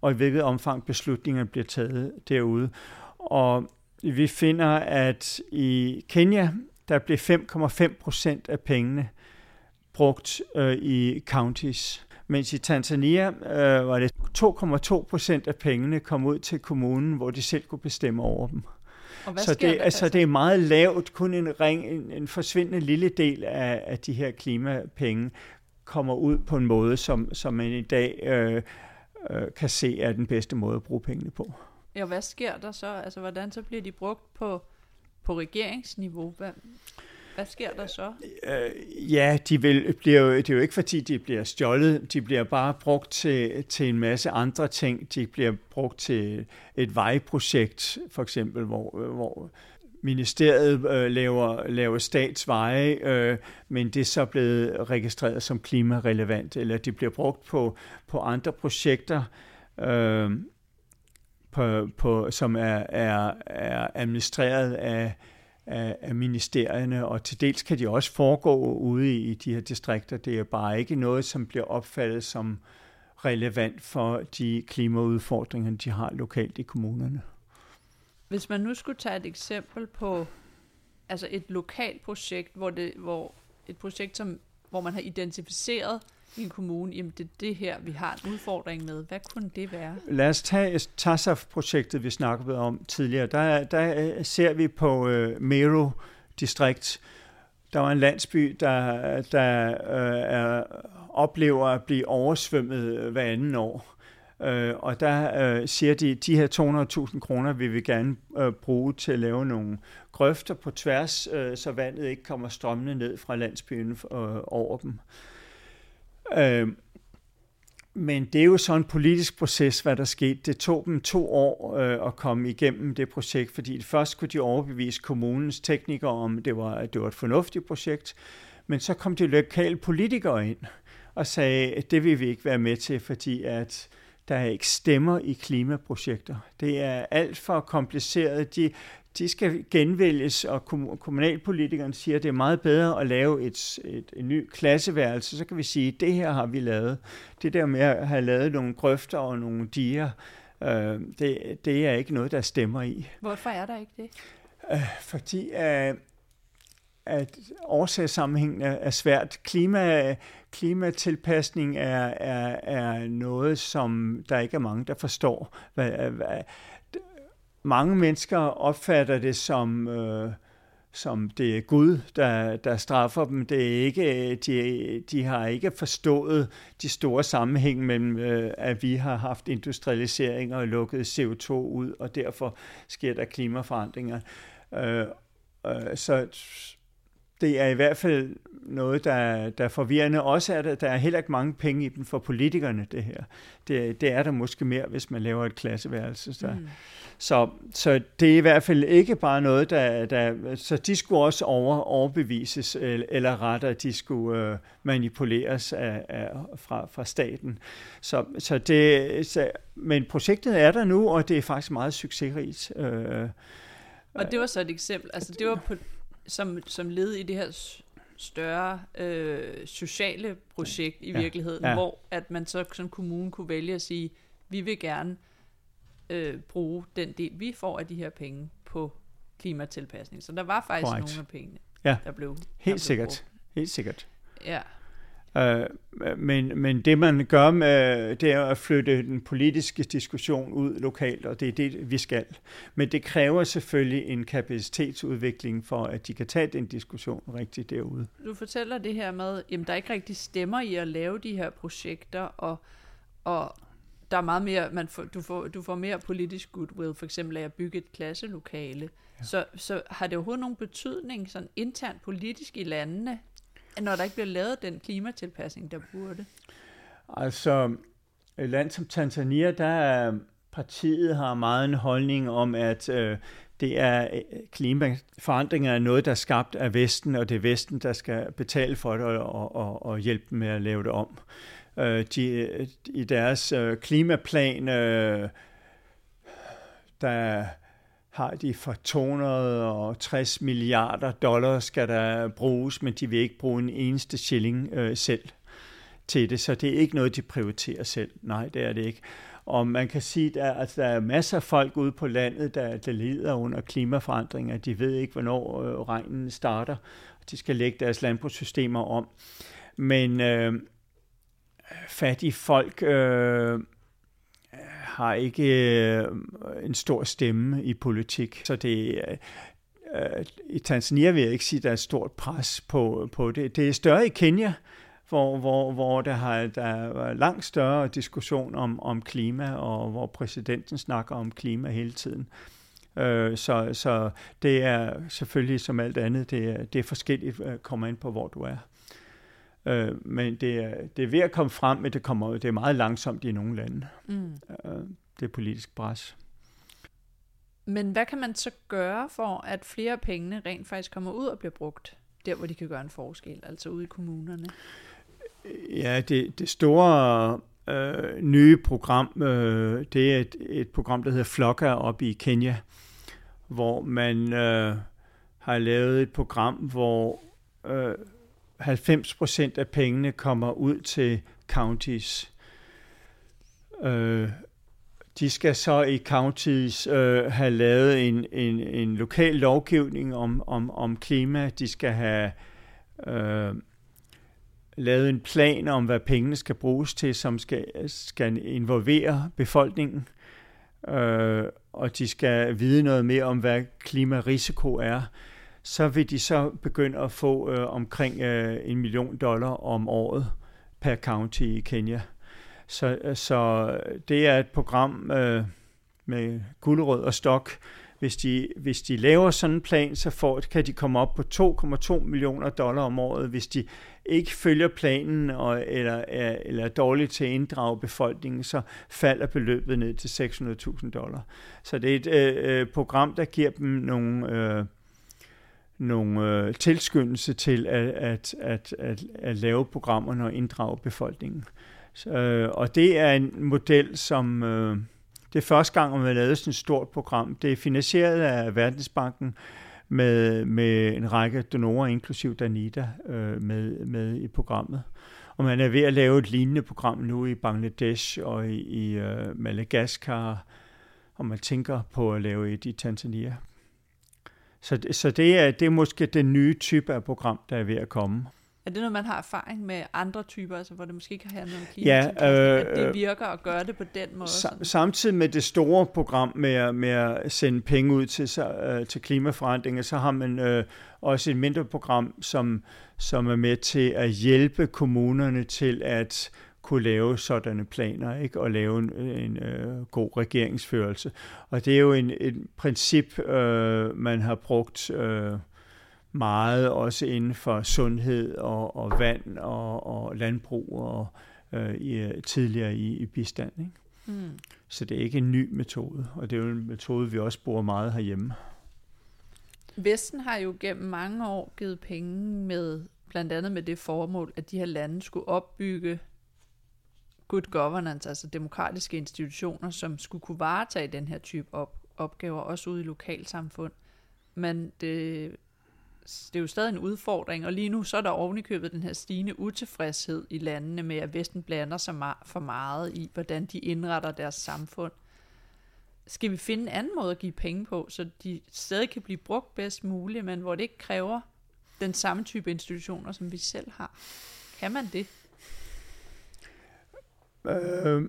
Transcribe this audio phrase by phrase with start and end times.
[0.00, 2.70] og i hvilket omfang beslutningerne bliver taget derude.
[3.18, 3.68] Og
[4.02, 6.50] vi finder, at i Kenya,
[6.88, 9.08] der blev 5,5 procent af pengene
[9.92, 16.26] brugt øh, i counties, mens i Tanzania øh, var det 2,2 procent af pengene kom
[16.26, 18.62] ud til kommunen, hvor de selv kunne bestemme over dem.
[19.36, 23.44] så det, altså, det er meget lavt, kun en, ring, en, en forsvindende lille del
[23.44, 25.30] af, af de her klimapenge
[25.84, 28.62] kommer ud på en måde, som, som man i dag øh,
[29.30, 31.52] øh, kan se er den bedste måde at bruge pengene på.
[31.94, 32.86] Ja, hvad sker der så?
[32.86, 34.62] Altså, hvordan så bliver de brugt på,
[35.24, 36.34] på regeringsniveau?
[36.38, 36.50] Hvad,
[37.34, 38.12] hvad sker der så?
[38.42, 42.12] Øh, ja, de vil, bliver jo, det er jo ikke fordi, de bliver stjålet.
[42.12, 45.14] De bliver bare brugt til, til en masse andre ting.
[45.14, 49.50] De bliver brugt til et vejprojekt, for eksempel, hvor, hvor
[50.04, 56.78] ministeriet øh, laver, laver statsveje, øh, men det er så blevet registreret som klimarelevant, eller
[56.78, 59.22] de bliver brugt på, på andre projekter,
[59.80, 60.30] øh,
[61.50, 65.14] på, på, som er, er, er administreret af,
[65.66, 69.60] af, af ministerierne, og til dels kan de også foregå ude i, i de her
[69.60, 70.16] distrikter.
[70.16, 72.58] Det er bare ikke noget, som bliver opfattet som
[73.16, 77.22] relevant for de klimaudfordringer, de har lokalt i kommunerne.
[78.28, 80.26] Hvis man nu skulle tage et eksempel på
[81.08, 83.34] altså et lokalt projekt, hvor, det, hvor
[83.66, 84.40] et projekt, som,
[84.70, 86.00] hvor man har identificeret
[86.36, 89.04] i en kommune, jamen det er det her, vi har en udfordring med.
[89.04, 89.96] Hvad kunne det være?
[90.08, 93.26] Lad os tage TASAF-projektet, vi snakkede om tidligere.
[93.26, 95.90] Der, der ser vi på øh, Mero
[96.40, 97.00] distrikt,
[97.72, 100.64] der var en landsby, der, der øh, er,
[101.08, 103.93] oplever at blive oversvømmet øh, hver anden år.
[104.44, 108.92] Øh, og der øh, siger de, de her 200.000 kroner vil vi gerne øh, bruge
[108.92, 109.78] til at lave nogle
[110.12, 113.98] grøfter på tværs, øh, så vandet ikke kommer strømmende ned fra landsbyen øh,
[114.46, 114.98] over dem.
[116.38, 116.68] Øh,
[117.94, 120.40] men det er jo sådan en politisk proces, hvad der skete.
[120.46, 124.40] Det tog dem to år øh, at komme igennem det projekt, fordi først kunne de
[124.40, 128.14] overbevise kommunens teknikere om, at det var, at det var et fornuftigt projekt,
[128.66, 130.58] men så kom de lokale politikere ind
[131.14, 133.88] og sagde, at det vil vi ikke være med til, fordi at
[134.28, 136.36] der er ikke stemmer i klimaprojekter.
[136.60, 138.56] Det er alt for kompliceret.
[138.56, 138.70] De,
[139.18, 140.64] de skal genvælges, og
[141.00, 145.38] kommunalpolitikerne siger, at det er meget bedre at lave et, et, et ny klasseværelse.
[145.38, 146.98] Så kan vi sige, at det her har vi lavet.
[147.42, 150.10] Det der med at have lavet nogle grøfter og nogle diger,
[150.62, 153.08] øh, det, det er ikke noget, der stemmer i.
[153.20, 154.10] Hvorfor er der ikke det?
[154.72, 155.94] Øh, fordi øh,
[157.06, 159.38] at årsagssammenhængen er, svært.
[159.42, 160.14] Klima,
[160.52, 165.56] klimatilpasning er, er, er noget, som der ikke er mange, der forstår.
[165.74, 166.42] Hvad, hvad,
[167.62, 170.32] mange mennesker opfatter det som, øh,
[170.92, 173.46] som det er Gud, der, der straffer dem.
[173.46, 176.48] Det er ikke, de, de har ikke forstået
[176.82, 182.14] de store sammenhæng mellem, øh, at vi har haft industrialisering og lukket CO2 ud, og
[182.14, 182.56] derfor
[182.88, 184.20] sker der klimaforandringer.
[184.74, 185.06] Øh,
[185.66, 186.26] øh, så
[187.44, 190.22] det er i hvert fald noget, der, der er forvirrende.
[190.22, 193.24] Også er der, der er heller ikke mange penge i den for politikerne, det her.
[193.68, 196.34] Det, det er der måske mere, hvis man laver et klasseværelse.
[196.34, 196.68] Så, mm.
[197.18, 200.06] så, så det er i hvert fald ikke bare noget, der...
[200.06, 206.04] der så de skulle også over, overbevises, eller, eller rettere, de skulle øh, manipuleres af,
[206.08, 207.58] af, fra, fra staten.
[208.00, 212.72] Så, så det, så, men projektet er der nu, og det er faktisk meget succesrigt.
[212.76, 213.28] Øh,
[214.14, 215.10] og det var så et eksempel.
[215.14, 215.74] Altså, det var på,
[216.26, 217.78] som, som led i det her
[218.16, 221.20] større øh, sociale projekt i ja.
[221.20, 221.74] virkeligheden, ja.
[221.74, 224.10] hvor at man så som kommune kunne vælge at sige,
[224.48, 225.16] vi vil gerne
[226.10, 228.92] øh, bruge den del, vi får af de her penge på
[229.38, 230.22] klimatilpasning.
[230.22, 231.06] Så der var faktisk Correct.
[231.06, 231.96] nogle af pengene, ja.
[232.04, 233.08] der blev Helt der blev sikkert.
[233.08, 233.24] Brugt.
[233.54, 234.08] Helt sikkert.
[234.44, 234.62] Ja.
[235.36, 235.66] Øh,
[236.16, 241.26] men, men det man gør med, det er at flytte den politiske diskussion ud lokalt,
[241.26, 242.24] og det er det, vi skal.
[242.74, 248.06] Men det kræver selvfølgelig en kapacitetsudvikling for, at de kan tage den diskussion rigtigt derude.
[248.24, 251.36] Du fortæller det her med, at der er ikke rigtig stemmer i at lave de
[251.36, 252.56] her projekter, og,
[253.24, 253.56] og
[254.10, 257.36] der er meget mere, man får, du, får, du får mere politisk goodwill, for eksempel
[257.36, 258.88] af at bygge et klasselokale.
[259.18, 259.24] Ja.
[259.24, 263.18] Så, så har det overhovedet nogen betydning sådan internt politisk i landene,
[263.80, 266.24] når der ikke bliver lavet den klimatilpasning, der burde?
[267.16, 267.76] Altså,
[268.38, 270.12] et land som Tanzania, der er
[270.52, 273.18] partiet har meget en holdning om, at øh,
[273.60, 274.20] det er øh,
[274.52, 278.76] klimaforandringer er noget, der er skabt af Vesten, og det er Vesten, der skal betale
[278.76, 281.18] for det og, og, og hjælpe dem med at lave det om.
[281.76, 285.28] Øh, de, øh, I deres øh, klimaplan, øh,
[287.00, 287.44] der
[288.14, 293.70] har de for 260 milliarder dollars skal der bruges, men de vil ikke bruge en
[293.70, 295.28] eneste shilling øh, selv
[296.08, 298.10] til det, så det er ikke noget, de prioriterer selv.
[298.22, 299.00] Nej, det er det ikke.
[299.46, 302.54] Og man kan sige, at der, altså, der er masser af folk ude på landet,
[302.54, 304.56] der, der lider under klimaforandringer.
[304.56, 306.76] De ved ikke, hvornår øh, regnen starter.
[307.30, 309.08] De skal lægge deres landbrugssystemer om.
[309.76, 310.52] Men øh,
[311.88, 313.60] fattige folk øh,
[314.94, 315.44] har ikke
[315.96, 316.08] øh,
[316.62, 319.16] en stor stemme i politik, så det øh,
[319.94, 323.30] øh i Tanzania vil jeg ikke sige, at der er et stort pres på, på
[323.30, 323.56] det.
[323.56, 324.52] Det er større i Kenya,
[325.08, 330.06] hvor, hvor, hvor der, har, der er langt større diskussion om, om klima, og hvor
[330.06, 332.26] præsidenten snakker om klima hele tiden.
[332.96, 334.10] Øh, så, så
[334.42, 338.10] det er selvfølgelig som alt andet, det er, det er forskelligt, øh, kommer ind på,
[338.10, 338.56] hvor du er.
[339.66, 342.52] Øh, men det er, det er ved at komme frem, men det, kommer, det er
[342.52, 343.86] meget langsomt i nogle lande.
[344.06, 344.32] Mm.
[344.64, 344.72] Øh,
[345.20, 346.16] det er politisk pres.
[347.66, 351.26] Men hvad kan man så gøre for, at flere af pengene rent faktisk kommer ud
[351.26, 351.96] og bliver brugt
[352.26, 354.46] der, hvor de kan gøre en forskel, altså ude i kommunerne?
[355.70, 361.24] Ja, det, det store øh, nye program, øh, det er et, et program, der hedder
[361.24, 362.56] Flokka op i Kenya,
[363.48, 364.76] hvor man øh,
[365.38, 367.22] har lavet et program, hvor
[367.66, 367.94] øh,
[368.58, 372.32] 90 procent af pengene kommer ud til counties.
[373.82, 374.28] Øh,
[375.18, 380.70] de skal så i counties øh, have lavet en, en, en lokal lovgivning om, om,
[380.70, 381.50] om klima.
[381.58, 382.32] De skal have
[383.06, 383.54] øh,
[384.76, 390.08] lavet en plan om, hvad pengene skal bruges til, som skal, skal involvere befolkningen.
[390.88, 395.02] Øh, og de skal vide noget mere om, hvad klimarisiko er.
[395.66, 400.30] Så vil de så begynde at få øh, omkring øh, en million dollar om året
[400.80, 402.00] per county i Kenya.
[402.66, 403.70] Så, øh, så
[404.08, 405.44] det er et program øh,
[406.06, 407.50] med guldrød og stok.
[407.98, 411.22] Hvis de, hvis de laver sådan en plan, så får, kan de komme op på
[411.34, 413.28] 2,2 millioner dollar om året.
[413.28, 413.64] Hvis de
[414.06, 419.26] ikke følger planen og, eller, er, eller er dårligt til at inddrage befolkningen, så falder
[419.26, 421.26] beløbet ned til 600.000 dollar.
[421.62, 424.30] Så det er et øh, øh, program, der giver dem nogle...
[424.30, 424.64] Øh,
[425.78, 431.44] nogle øh, tilskyndelse til at, at, at, at, at lave programmerne og inddrage befolkningen.
[432.06, 434.76] Øh, og det er en model, som øh,
[435.32, 437.34] det er første gang, man har lavet sådan et stort program.
[437.34, 439.34] Det er finansieret af Verdensbanken
[439.88, 444.82] med, med en række donorer, inklusiv Danita, øh, med, med i programmet.
[445.36, 448.92] Og man er ved at lave et lignende program nu i Bangladesh og i, i
[448.92, 450.46] øh, Madagaskar,
[451.14, 453.36] og man tænker på at lave et i Tanzania.
[454.64, 457.76] Så, så det, er, det er måske den nye type af program, der er ved
[457.76, 458.26] at komme.
[458.66, 461.38] Er det noget, man har erfaring med andre typer, altså hvor det måske ikke har
[461.38, 464.30] handlet om klima, ja, øh, at det virker at gøre det på den måde?
[464.30, 468.42] Sam, samtidig med det store program med, med at sende penge ud til,
[468.80, 470.64] uh, til klimaforandringer, så har man uh,
[471.00, 472.62] også et mindre program, som,
[472.98, 476.30] som er med til at hjælpe kommunerne til at
[476.64, 478.40] kunne lave sådanne planer ikke?
[478.40, 481.12] og lave en, en uh, god regeringsførelse.
[481.50, 484.90] Og det er jo en, et princip, uh, man har brugt...
[484.90, 485.38] Uh,
[486.14, 491.06] meget også inden for sundhed og, og vand og, og landbrug og
[491.52, 493.52] øh, i, tidligere i, i bistand.
[493.58, 493.72] Ikke?
[494.06, 494.38] Mm.
[494.68, 497.38] Så det er ikke en ny metode, og det er jo en metode, vi også
[497.44, 498.32] bruger meget herhjemme.
[499.76, 504.50] Vesten har jo gennem mange år givet penge med, blandt andet med det formål, at
[504.50, 505.98] de her lande skulle opbygge
[507.28, 512.70] good governance, altså demokratiske institutioner, som skulle kunne varetage den her type op, opgaver, også
[512.70, 513.72] ude i lokalsamfund.
[514.34, 515.36] Men det
[516.06, 518.92] det er jo stadig en udfordring, og lige nu så er der ovenikøbet den her
[518.92, 524.10] stigende utilfredshed i landene med, at Vesten blander sig for meget i, hvordan de indretter
[524.10, 524.92] deres samfund.
[526.06, 529.16] Skal vi finde en anden måde at give penge på, så de stadig kan blive
[529.16, 531.20] brugt bedst muligt, men hvor det ikke kræver
[531.80, 533.98] den samme type institutioner, som vi selv har?
[534.58, 535.06] Kan man det?
[537.48, 538.08] Øh,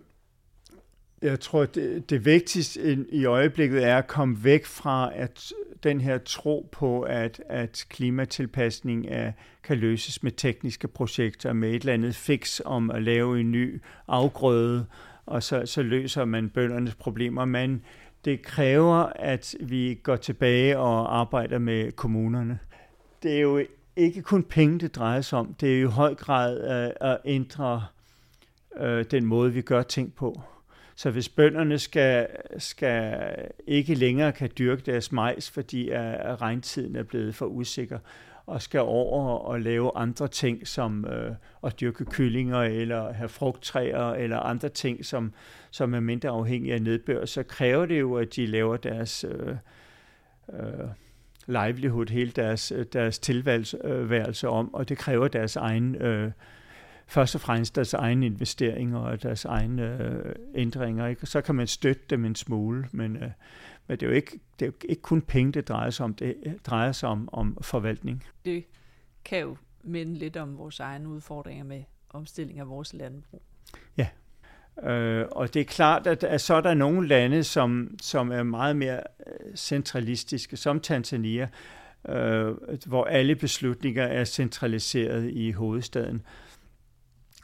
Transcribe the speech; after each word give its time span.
jeg 1.22 1.40
tror, 1.40 1.66
det, 1.66 2.10
det 2.10 2.26
vigtigste 2.26 3.06
i 3.12 3.26
øjeblikket 3.26 3.84
er 3.84 3.98
at 3.98 4.08
komme 4.08 4.44
væk 4.44 4.66
fra 4.66 5.12
at 5.16 5.54
den 5.84 6.02
her 6.02 6.18
tro 6.18 6.70
på, 6.72 7.02
at, 7.02 7.42
at 7.50 7.86
klimatilpasning 7.90 9.06
er, 9.10 9.32
kan 9.64 9.78
løses 9.78 10.24
med 10.24 10.32
tekniske 10.32 10.88
projekter, 10.88 11.54
med 11.54 11.70
et 11.70 11.76
eller 11.76 11.94
andet 11.94 12.16
fix 12.16 12.62
om 12.66 12.92
at 12.92 13.04
lave 13.04 13.40
en 13.40 13.52
ny 13.52 13.82
afgrøde, 14.08 14.86
og 15.26 15.44
så, 15.44 15.66
så 15.66 15.82
løser 15.82 16.26
man 16.26 16.50
bøndernes 16.50 16.96
problemer. 16.96 17.46
Men 17.46 17.82
det 18.26 18.42
kræver, 18.42 19.12
at 19.16 19.56
vi 19.60 20.00
går 20.04 20.16
tilbage 20.16 20.78
og 20.78 21.20
arbejder 21.20 21.60
med 21.60 21.92
kommunerne. 21.92 22.60
Det 23.24 23.36
er 23.36 23.42
jo 23.42 23.66
ikke 23.96 24.22
kun 24.22 24.44
penge, 24.44 24.80
det 24.80 24.96
drejer 24.96 25.22
sig 25.22 25.40
om. 25.40 25.54
Det 25.54 25.76
er 25.76 25.82
jo 25.82 25.88
i 25.88 25.92
høj 25.92 26.16
grad 26.16 26.60
at, 26.60 26.94
at 27.02 27.18
ændre 27.26 27.86
øh, 28.80 29.06
den 29.12 29.26
måde, 29.26 29.54
vi 29.54 29.62
gør 29.62 29.82
ting 29.82 30.14
på. 30.16 30.42
Så 30.96 31.12
hvis 31.12 31.30
bønderne 31.30 31.80
skal, 31.80 32.28
skal 32.58 33.18
ikke 33.68 33.96
længere 33.96 34.32
kan 34.32 34.50
dyrke 34.58 34.82
deres 34.86 35.12
majs, 35.12 35.52
fordi 35.52 35.90
at 35.90 36.42
regntiden 36.42 36.96
er 36.96 37.04
blevet 37.04 37.36
for 37.36 37.46
usikker, 37.46 38.00
og 38.46 38.62
skal 38.62 38.80
over 38.80 39.38
og 39.38 39.62
lave 39.62 39.92
andre 39.96 40.28
ting, 40.28 40.68
som 40.68 41.06
øh, 41.06 41.32
at 41.64 41.80
dyrke 41.80 42.06
kyllinger, 42.06 42.62
eller 42.62 43.14
have 43.14 43.30
frugttræer, 43.30 44.14
eller 44.14 44.40
andre 44.40 44.70
ting, 44.70 45.06
som, 45.06 45.34
som 45.72 45.94
er 45.94 46.00
mindre 46.00 46.30
afhængige 46.30 46.74
af 46.74 46.82
nedbør, 46.82 47.26
så 47.26 47.44
kræver 47.44 47.86
det 47.86 48.00
jo, 48.00 48.16
at 48.16 48.36
de 48.36 48.46
laver 48.46 48.78
deres 48.78 49.24
øh, 49.24 49.56
øh, 50.54 50.88
livelihood, 51.48 52.10
hele 52.10 52.32
deres, 52.32 52.72
øh, 52.72 52.86
deres 52.94 53.20
tilværelse 53.20 53.78
øh, 53.86 54.54
om, 54.54 54.74
og 54.74 54.90
det 54.90 54.98
kræver 54.98 55.28
deres 55.28 55.56
egen 55.56 55.96
øh, 55.96 56.32
først 57.08 57.36
og 57.36 57.42
fremmest 57.42 57.76
deres 57.76 57.94
egne 57.94 58.26
investeringer 58.26 59.00
og 59.00 59.24
deres 59.24 59.46
egne 59.46 60.04
øh, 60.04 60.36
ændringer. 60.56 61.08
Ikke? 61.08 61.26
Så 61.26 61.42
kan 61.42 61.56
man 61.56 61.68
støtte 61.68 62.04
dem 62.10 62.26
en 62.26 62.36
smule, 62.36 62.88
men, 62.92 63.16
øh, 63.16 63.32
men 63.88 63.98
det 63.98 64.04
er 64.04 64.08
jo 64.08 64.16
ikke, 64.16 64.40
det 64.60 64.66
er 64.66 64.70
jo 64.70 64.74
ikke 64.90 65.02
kun 65.02 65.22
penge, 65.22 65.52
det 65.52 65.68
drejer 65.68 65.90
sig 65.90 66.04
om. 66.04 66.14
Det 66.14 66.36
drejer 66.66 66.92
sig 66.92 67.10
om, 67.10 67.30
om 67.32 67.58
forvaltning. 67.62 68.24
Det 68.46 68.66
kan 69.26 69.40
jo 69.40 69.58
minde 69.84 70.14
lidt 70.14 70.38
om 70.38 70.58
vores 70.58 70.80
egne 70.80 71.10
udfordringer 71.10 71.64
med 71.64 71.84
omstilling 72.10 72.60
af 72.60 72.70
vores 72.70 72.94
landbrug. 72.94 73.42
Ja, 73.98 74.08
øh, 74.84 75.26
og 75.32 75.54
det 75.54 75.60
er 75.60 75.66
klart, 75.66 76.08
at, 76.08 76.24
at 76.24 76.42
så 76.42 76.54
er 76.54 76.62
der 76.62 76.74
nogle 76.74 77.08
lande, 77.08 77.44
som, 77.44 77.98
som 78.02 78.32
er 78.32 78.44
meget 78.44 78.76
mere 78.76 79.00
øh, 79.28 79.56
centralistiske, 79.56 80.58
som 80.58 80.80
Tanzania, 80.80 81.50
øh, 82.10 82.54
hvor 82.86 83.04
alle 83.06 83.36
beslutninger 83.36 84.04
er 84.04 84.24
centraliseret 84.24 85.32
i 85.32 85.52
hovedstaden. 85.52 86.22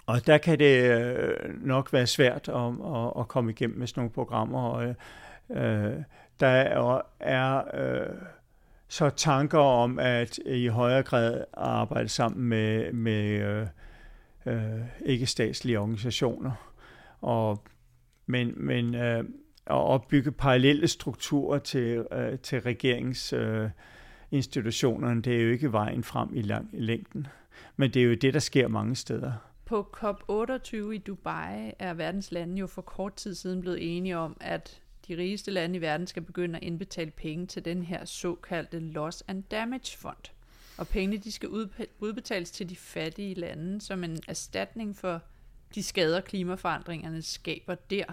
Og 0.06 0.28
der 0.28 0.38
kan 0.38 0.60
det 0.60 0.84
øh, 0.84 1.66
nok 1.66 1.94
være 1.94 2.08
svært 2.08 2.50
at, 2.50 2.96
at, 2.96 3.14
at 3.20 3.28
komme 3.28 3.52
igennem 3.52 3.80
med 3.80 3.88
sådan 3.88 4.02
nogle 4.02 4.12
programmer. 4.12 4.62
Og, 4.62 4.96
øh, 5.50 5.94
der 6.40 6.48
er, 6.48 7.02
er 7.20 7.64
øh, 7.74 8.16
så 8.88 9.10
tanker 9.10 9.60
om 9.60 10.00
at 10.00 10.40
i 10.46 10.68
højere 10.68 11.04
grad 11.04 11.44
arbejde 11.54 12.10
sammen 12.10 12.50
med, 12.50 12.94
med 12.94 13.26
øh, 13.26 13.68
øh, 14.46 14.82
ikke-statslige 15.06 15.80
organisationer. 15.80 16.52
Og, 17.22 17.64
men 18.26 18.54
men 18.58 18.96
øh, 18.96 19.24
at 19.66 19.76
opbygge 19.76 20.32
parallelle 20.32 20.88
strukturer 20.88 21.60
til, 21.60 22.06
øh, 22.12 22.40
til 22.40 22.62
regeringsinstitutionerne, 22.62 25.18
øh, 25.18 25.24
det 25.24 25.38
er 25.38 25.42
jo 25.42 25.52
ikke 25.52 25.72
vejen 25.72 26.04
frem 26.04 26.30
i, 26.34 26.42
lang, 26.42 26.70
i 26.74 26.80
længden. 26.80 27.28
Men 27.76 27.94
det 27.94 28.02
er 28.02 28.06
jo 28.06 28.14
det, 28.14 28.34
der 28.34 28.40
sker 28.40 28.68
mange 28.68 28.96
steder. 28.96 29.32
På 29.72 29.88
COP28 29.98 30.76
i 30.76 30.98
Dubai 30.98 31.72
er 31.80 31.94
verdens 31.94 32.32
lande 32.32 32.58
jo 32.58 32.68
for 32.68 32.82
kort 32.82 33.16
tid 33.16 33.36
siden 33.36 33.62
blevet 33.62 33.98
enige 33.98 34.18
om, 34.18 34.38
at 34.40 34.82
de 35.08 35.18
rigeste 35.18 35.52
lande 35.52 35.78
i 35.78 35.82
verden 35.82 36.08
skal 36.08 36.22
begynde 36.22 36.58
at 36.58 36.64
indbetale 36.64 37.12
penge 37.12 37.48
til 37.48 37.66
den 37.66 37.84
her 37.84 38.06
såkaldte 38.06 38.80
Loss 38.80 39.24
and 39.28 39.44
Damage 39.44 39.98
Fond. 39.98 40.32
Og 40.78 40.88
pengene 40.88 41.18
de 41.18 41.32
skal 41.32 41.50
udbetales 42.00 42.52
til 42.52 42.70
de 42.70 42.76
fattige 42.76 43.34
lande 43.34 43.82
som 43.82 44.04
en 44.04 44.20
erstatning 44.28 44.98
for 44.98 45.22
de 45.76 45.84
skader 45.84 46.22
klimaforandringerne 46.22 47.22
skaber 47.22 47.76
der. 47.76 48.06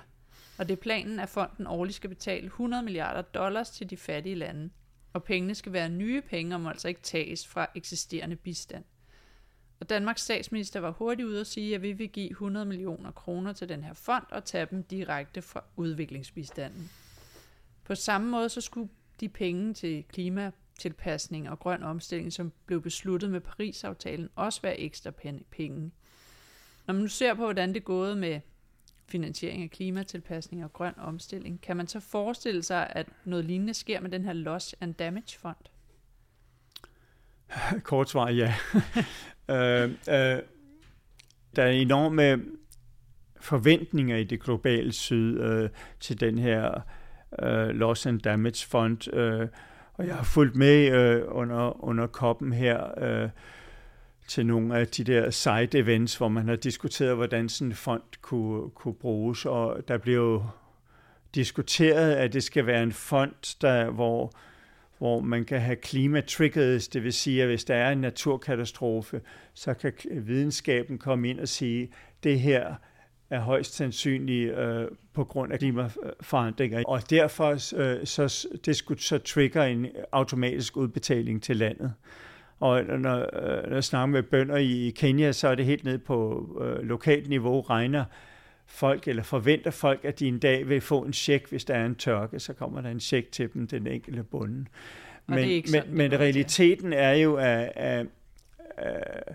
Og 0.59 0.69
det 0.69 0.73
er 0.79 0.83
planen, 0.83 1.21
at 1.21 1.29
fonden 1.29 1.67
årligt 1.67 1.97
skal 1.97 2.11
betale 2.11 2.47
100 2.47 2.83
milliarder 2.83 3.23
dollars 3.23 3.71
til 3.71 3.91
de 3.91 3.97
fattige 3.97 4.35
lande. 4.35 4.71
Og 5.13 5.25
pengene 5.25 5.55
skal 5.55 5.73
være 5.73 5.89
nye 5.89 6.23
penge, 6.23 6.55
og 6.55 6.61
må 6.61 6.69
altså 6.69 6.89
ikke 6.89 7.03
tages 7.03 7.47
fra 7.47 7.67
eksisterende 7.75 8.37
bistand. 8.37 8.85
Og 9.81 9.91
Danmarks 9.91 10.23
statsminister 10.23 10.81
var 10.81 10.91
hurtigt 10.91 11.29
ude 11.29 11.41
at 11.41 11.47
sige, 11.47 11.75
at 11.75 11.83
vi 11.83 11.93
vil 11.93 12.09
give 12.09 12.31
100 12.31 12.67
millioner 12.67 13.11
kroner 13.11 13.53
til 13.53 13.69
den 13.69 13.85
her 13.85 13.95
fond 13.95 14.25
og 14.31 14.45
tage 14.45 14.67
dem 14.71 14.83
direkte 14.83 15.43
fra 15.43 15.65
udviklingsbistanden. 15.77 16.91
På 17.85 17.95
samme 17.95 18.31
måde 18.31 18.49
så 18.49 18.61
skulle 18.61 18.89
de 19.21 19.29
penge 19.29 19.75
til 19.75 20.05
klimatilpasning 20.09 21.51
og 21.51 21.59
grøn 21.59 21.83
omstilling, 21.83 22.33
som 22.33 22.53
blev 22.67 22.83
besluttet 22.83 23.31
med 23.31 23.41
Paris-aftalen, 23.41 24.29
også 24.37 24.63
være 24.63 24.81
ekstra 24.81 25.11
penge. 25.51 25.91
Når 26.87 26.95
man 26.95 27.03
nu 27.03 27.09
ser 27.09 27.35
på, 27.35 27.45
hvordan 27.45 27.69
det 27.69 27.77
er 27.77 27.85
gået 27.85 28.19
med 28.19 28.41
finansiering 29.07 29.63
af 29.63 29.71
klimatilpasning 29.71 30.65
og 30.65 30.73
grøn 30.73 30.95
omstilling, 30.99 31.61
kan 31.61 31.77
man 31.77 31.87
så 31.87 32.01
forestille 32.01 32.63
sig, 32.63 32.93
at 32.95 33.09
noget 33.25 33.45
lignende 33.45 33.75
sker 33.75 34.01
med 34.01 34.11
den 34.11 34.25
her 34.25 34.33
Loss 34.33 34.75
and 34.81 34.95
Damage 34.95 35.39
Fond? 35.39 35.57
Kort 37.83 38.11
svar, 38.11 38.31
ja 38.31 38.55
øh, 39.51 39.83
øh, 39.85 40.43
der 41.57 41.63
er 41.63 41.71
enorme 41.71 42.43
forventninger 43.41 44.17
i 44.17 44.25
det 44.25 44.41
globale 44.41 44.93
syd 44.93 45.41
øh, 45.41 45.71
til 46.01 46.21
den 46.21 46.39
her 46.39 46.81
øh, 47.43 47.69
Loss 47.69 48.07
and 48.07 48.21
Damage 48.21 48.67
Fund, 48.67 49.15
øh, 49.15 49.49
og 49.95 50.07
jeg 50.07 50.15
har 50.17 50.25
fulgt 50.25 50.57
med 50.57 50.93
øh, 50.93 51.23
under, 51.29 51.85
under 51.85 52.07
koppen 52.07 52.53
her 52.53 53.05
øh, 53.05 53.29
til 54.29 54.47
nogle 54.47 54.79
af 54.79 54.87
de 54.87 55.05
der 55.05 55.31
side 55.31 55.79
events, 55.79 56.17
hvor 56.17 56.29
man 56.29 56.49
har 56.49 56.57
diskuteret, 56.57 57.17
hvordan 57.17 57.49
sådan 57.49 57.69
en 57.69 57.75
fond 57.75 58.03
kunne, 58.23 58.71
kunne 58.71 58.95
bruges, 58.95 59.47
og 59.47 59.89
der 59.89 59.99
blev 59.99 60.15
jo 60.15 60.43
diskuteret, 61.35 62.15
at 62.15 62.33
det 62.33 62.43
skal 62.43 62.67
være 62.67 62.83
en 62.83 62.93
fond, 62.93 63.59
der, 63.61 63.91
hvor 63.91 64.33
hvor 64.99 65.21
man 65.21 65.45
kan 65.45 65.61
have 65.61 65.77
klimatriggers, 65.77 66.89
det 66.89 67.05
vil 67.05 67.13
sige, 67.13 67.43
at 67.43 67.49
hvis 67.49 67.65
der 67.65 67.75
er 67.75 67.93
en 67.93 67.99
naturkatastrofe, 67.99 69.21
så 69.55 69.75
kan 69.75 69.93
videnskaben 70.13 70.99
komme 70.99 71.29
ind 71.29 71.41
og 71.41 71.49
sige, 71.49 71.91
det 72.23 72.41
her 72.41 72.75
er 73.31 73.41
højst 73.41 73.75
sandsynligt 73.75 74.55
øh, 74.59 74.89
på 75.15 75.25
grund 75.25 75.53
af 75.53 75.59
klimaforandringer. 75.59 76.83
Og 76.87 77.11
derfor 77.11 77.51
øh, 77.77 78.07
så 78.07 78.49
det 78.65 78.77
skulle 78.77 79.03
så 79.03 79.19
trigge 79.19 79.69
en 79.69 79.87
automatisk 80.13 80.77
udbetaling 80.77 81.43
til 81.43 81.57
landet. 81.57 81.93
Og 82.61 82.85
når, 82.85 83.17
øh, 83.19 83.69
når 83.69 83.75
jeg 83.75 83.85
snakker 83.85 84.07
med 84.07 84.23
bønder 84.23 84.57
i 84.57 84.93
Kenya, 84.97 85.33
så 85.33 85.49
er 85.49 85.55
det 85.55 85.65
helt 85.65 85.85
ned 85.85 85.99
på 85.99 86.49
øh, 86.61 86.83
lokalt 86.83 87.29
niveau, 87.29 87.61
regner 87.61 88.05
folk, 88.69 89.09
eller 89.09 89.23
forventer 89.23 89.71
folk, 89.71 90.05
at 90.05 90.19
de 90.19 90.29
en 90.29 90.39
dag 90.39 90.69
vil 90.69 90.81
få 90.81 91.03
en 91.03 91.13
check, 91.13 91.51
hvis 91.51 91.65
der 91.65 91.75
er 91.75 91.87
en 91.87 91.95
tørke, 91.95 92.41
så 92.41 92.53
kommer 92.53 92.81
der 92.81 92.91
en 92.91 93.01
check 93.01 93.33
til 93.33 93.53
dem, 93.55 93.67
den 93.67 93.87
enkelte 93.87 94.23
bunden. 94.23 94.69
Men, 95.27 95.67
sådan, 95.67 95.89
men, 95.89 95.97
men 95.97 96.21
realiteten 96.21 96.93
er 96.93 97.13
jo, 97.13 97.37
at, 97.37 97.73
at, 97.75 98.07
at 98.77 99.35